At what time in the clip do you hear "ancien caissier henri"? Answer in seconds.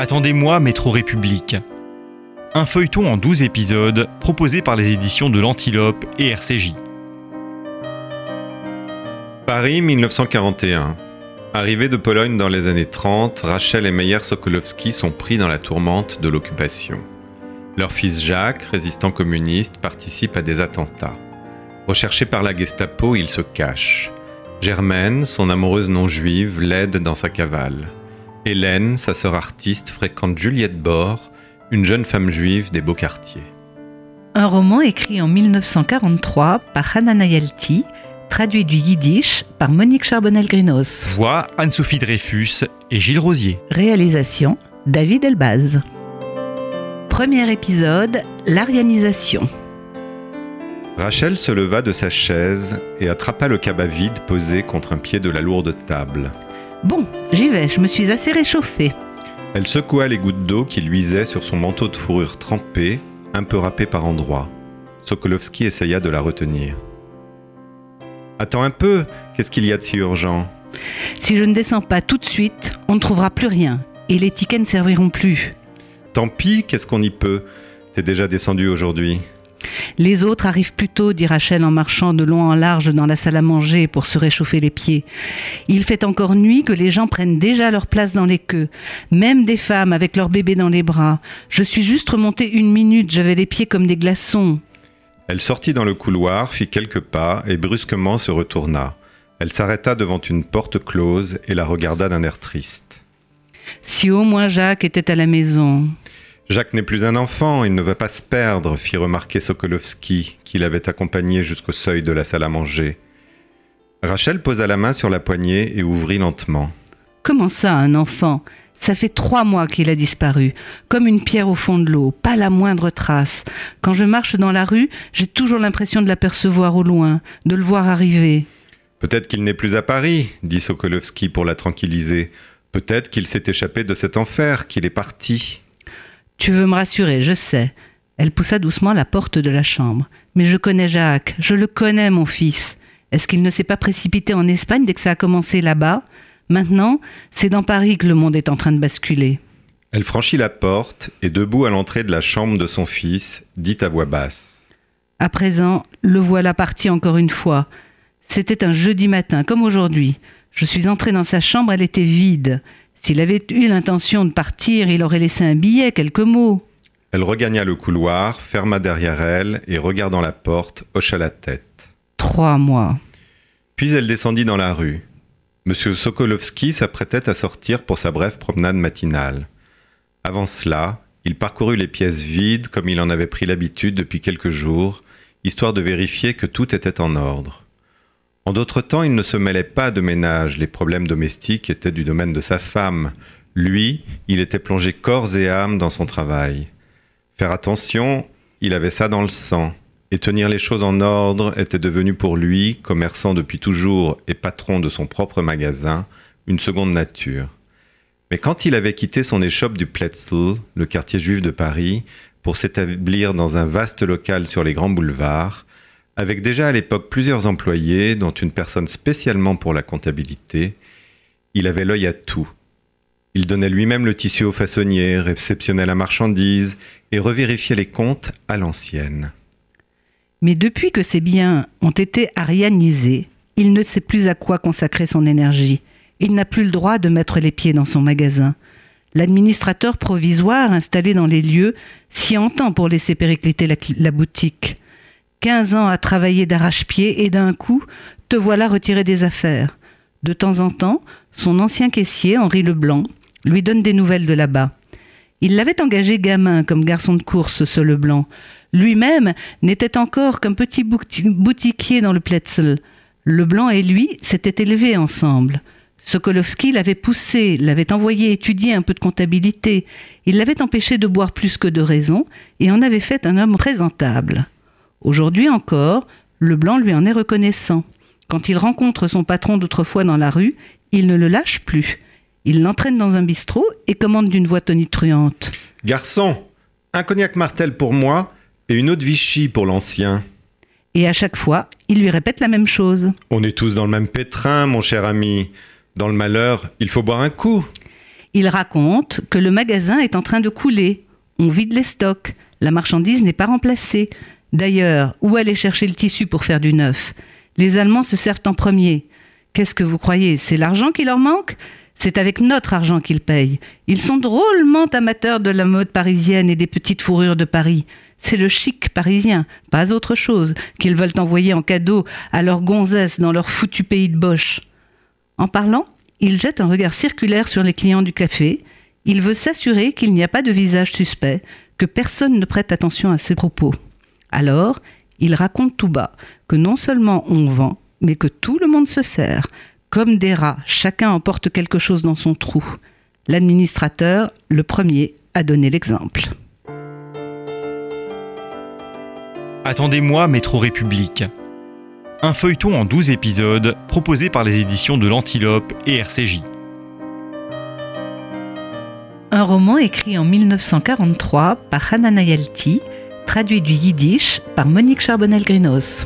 251.60-252.62